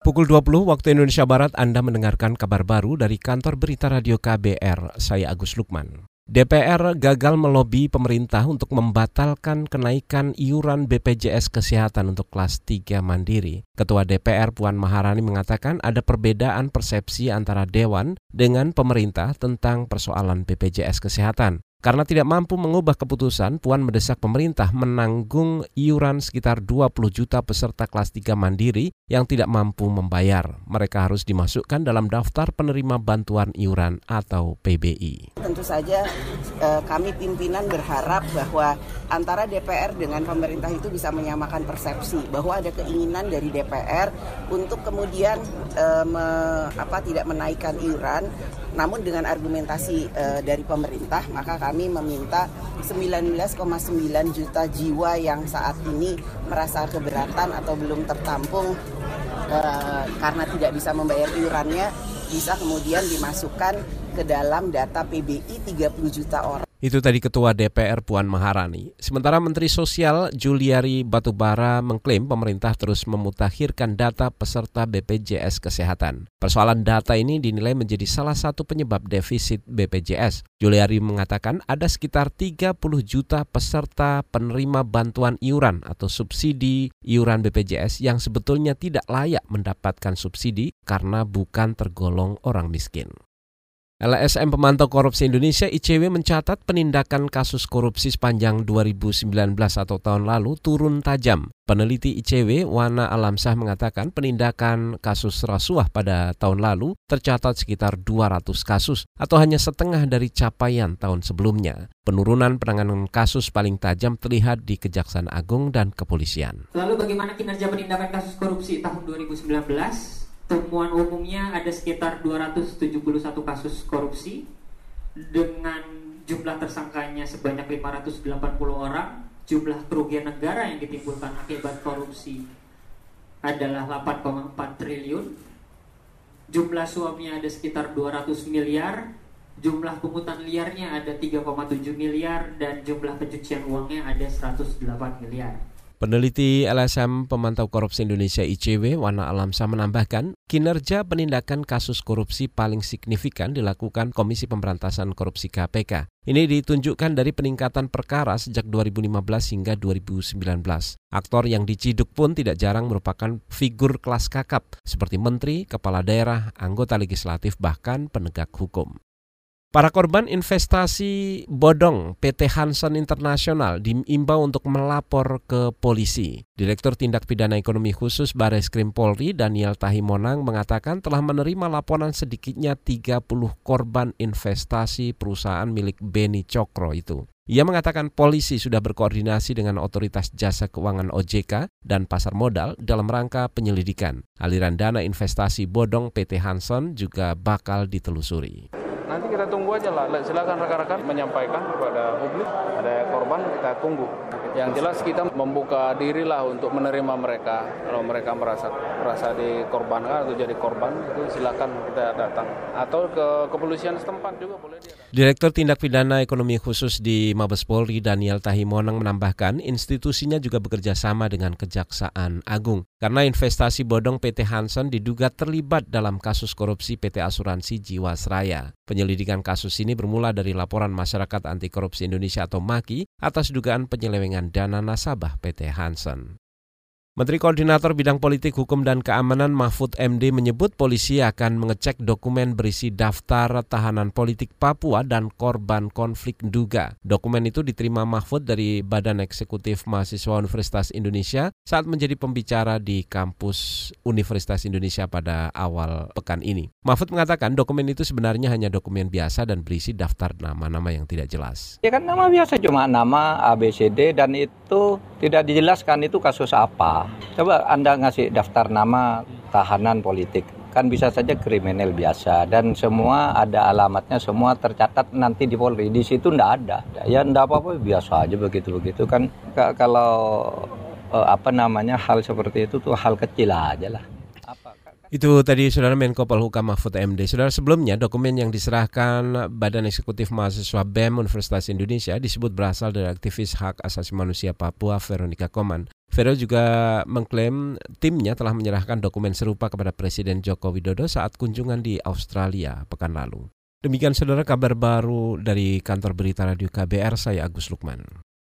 [0.00, 5.28] Pukul 20 waktu Indonesia Barat Anda mendengarkan kabar baru dari kantor berita radio KBR, saya
[5.28, 6.08] Agus Lukman.
[6.24, 13.60] DPR gagal melobi pemerintah untuk membatalkan kenaikan iuran BPJS Kesehatan untuk kelas 3 mandiri.
[13.76, 20.96] Ketua DPR Puan Maharani mengatakan ada perbedaan persepsi antara Dewan dengan pemerintah tentang persoalan BPJS
[20.96, 21.60] Kesehatan.
[21.80, 28.12] Karena tidak mampu mengubah keputusan, Puan mendesak pemerintah menanggung iuran sekitar 20 juta peserta kelas
[28.12, 30.60] 3 mandiri yang tidak mampu membayar.
[30.68, 35.40] Mereka harus dimasukkan dalam daftar penerima bantuan iuran atau PBI.
[35.40, 36.04] Tentu saja
[36.60, 38.76] eh, kami pimpinan berharap bahwa
[39.10, 44.08] antara DPR dengan pemerintah itu bisa menyamakan persepsi bahwa ada keinginan dari DPR
[44.54, 45.42] untuk kemudian
[45.74, 46.26] eh, me,
[46.72, 48.30] apa tidak menaikkan iuran
[48.70, 52.46] namun dengan argumentasi uh, dari pemerintah, maka kami meminta
[52.86, 53.58] 19,9
[54.30, 56.14] juta jiwa yang saat ini
[56.46, 58.78] merasa keberatan atau belum tertampung
[59.50, 61.90] uh, karena tidak bisa membayar iurannya
[62.30, 63.74] bisa kemudian dimasukkan
[64.14, 66.69] ke dalam data PBI 30 juta orang.
[66.80, 68.96] Itu tadi Ketua DPR Puan Maharani.
[68.96, 76.32] Sementara Menteri Sosial Juliari Batubara mengklaim pemerintah terus memutakhirkan data peserta BPJS Kesehatan.
[76.40, 80.48] Persoalan data ini dinilai menjadi salah satu penyebab defisit BPJS.
[80.56, 88.16] Juliari mengatakan ada sekitar 30 juta peserta penerima bantuan iuran atau subsidi iuran BPJS yang
[88.16, 93.12] sebetulnya tidak layak mendapatkan subsidi karena bukan tergolong orang miskin.
[94.00, 101.04] LSM Pemantau Korupsi Indonesia ICW mencatat penindakan kasus korupsi sepanjang 2019 atau tahun lalu turun
[101.04, 101.52] tajam.
[101.68, 109.04] Peneliti ICW Wana Alamsah mengatakan penindakan kasus rasuah pada tahun lalu tercatat sekitar 200 kasus
[109.20, 111.92] atau hanya setengah dari capaian tahun sebelumnya.
[112.00, 116.72] Penurunan penanganan kasus paling tajam terlihat di Kejaksaan Agung dan Kepolisian.
[116.72, 120.19] Lalu bagaimana kinerja penindakan kasus korupsi tahun 2019?
[120.50, 122.98] Temuan umumnya ada sekitar 271
[123.46, 124.50] kasus korupsi
[125.14, 125.78] dengan
[126.26, 128.34] jumlah tersangkanya sebanyak 580
[128.74, 132.42] orang, jumlah kerugian negara yang ditimbulkan akibat korupsi
[133.46, 135.38] adalah 8,4 triliun,
[136.50, 139.14] jumlah suapnya ada sekitar 200 miliar,
[139.62, 145.62] jumlah pungutan liarnya ada 3,7 miliar, dan jumlah pencucian uangnya ada 108 miliar.
[146.00, 153.52] Peneliti LSM Pemantau Korupsi Indonesia ICW, Wana Alamsa menambahkan, kinerja penindakan kasus korupsi paling signifikan
[153.52, 156.08] dilakukan Komisi Pemberantasan Korupsi KPK.
[156.24, 159.12] Ini ditunjukkan dari peningkatan perkara sejak 2015
[159.52, 160.40] hingga 2019.
[161.12, 166.96] Aktor yang diciduk pun tidak jarang merupakan figur kelas kakap, seperti menteri, kepala daerah, anggota
[166.96, 168.96] legislatif, bahkan penegak hukum.
[169.70, 176.42] Para korban investasi bodong PT Hansen Internasional diimbau untuk melapor ke polisi.
[176.58, 182.74] Direktur Tindak Pidana Ekonomi Khusus Bares Krim Polri Daniel Tahimonang mengatakan telah menerima laporan sedikitnya
[182.74, 183.22] 30
[183.62, 187.22] korban investasi perusahaan milik Beni Cokro itu.
[187.46, 193.46] Ia mengatakan polisi sudah berkoordinasi dengan otoritas jasa keuangan OJK dan pasar modal dalam rangka
[193.46, 194.26] penyelidikan.
[194.42, 198.79] Aliran dana investasi bodong PT Hansen juga bakal ditelusuri.
[199.10, 200.06] Nanti kita tunggu aja lah.
[200.22, 202.46] Silakan rekan-rekan menyampaikan kepada publik.
[202.78, 204.06] Ada korban kita tunggu.
[204.54, 207.66] Yang jelas kita membuka diri lah untuk menerima mereka.
[207.90, 208.70] Kalau mereka merasa
[209.02, 212.46] merasa dikorbankan atau jadi korban itu silakan kita datang.
[212.78, 214.94] Atau ke kepolisian setempat juga boleh dia.
[215.10, 221.26] Direktur Tindak Pidana Ekonomi Khusus di Mabes Polri Daniel Tahimonang menambahkan institusinya juga bekerja sama
[221.26, 227.82] dengan Kejaksaan Agung karena investasi bodong PT Hansen diduga terlibat dalam kasus korupsi PT Asuransi
[227.82, 228.70] Jiwasraya.
[228.86, 234.54] Penyelidikan kasus ini bermula dari laporan Masyarakat Anti Korupsi Indonesia atau MAKI atas dugaan penyelewengan
[234.54, 236.39] dana nasabah PT Hansen.
[237.18, 242.94] Menteri Koordinator Bidang Politik, Hukum, dan Keamanan Mahfud MD menyebut polisi akan mengecek dokumen berisi
[242.94, 246.94] daftar tahanan politik Papua dan korban konflik Duga.
[247.02, 253.90] Dokumen itu diterima Mahfud dari Badan Eksekutif Mahasiswa Universitas Indonesia saat menjadi pembicara di kampus
[254.06, 256.70] Universitas Indonesia pada awal pekan ini.
[256.86, 261.82] Mahfud mengatakan dokumen itu sebenarnya hanya dokumen biasa dan berisi daftar nama-nama yang tidak jelas.
[261.82, 267.06] Ya kan nama biasa cuma nama ABCD dan itu tidak dijelaskan itu kasus apa.
[267.36, 269.22] Coba Anda ngasih daftar nama
[269.52, 275.58] tahanan politik kan bisa saja kriminal biasa dan semua ada alamatnya semua tercatat nanti di
[275.58, 276.78] Polri di situ ndak ada
[277.10, 279.26] ya ndak apa-apa biasa aja begitu begitu kan
[279.74, 280.46] kalau
[281.10, 284.19] eh, apa namanya hal seperti itu tuh hal kecil aja lah?
[285.10, 287.26] Itu tadi Saudara Menko Polhukam Mahfud MD.
[287.26, 293.58] Saudara sebelumnya dokumen yang diserahkan Badan Eksekutif Mahasiswa BEM Universitas Indonesia disebut berasal dari aktivis
[293.58, 295.90] hak asasi manusia Papua Veronica Koman.
[296.14, 296.62] Vero juga
[297.10, 303.10] mengklaim timnya telah menyerahkan dokumen serupa kepada Presiden Joko Widodo saat kunjungan di Australia pekan
[303.10, 303.50] lalu.
[303.82, 308.06] Demikian saudara kabar baru dari kantor berita radio KBR, saya Agus Lukman.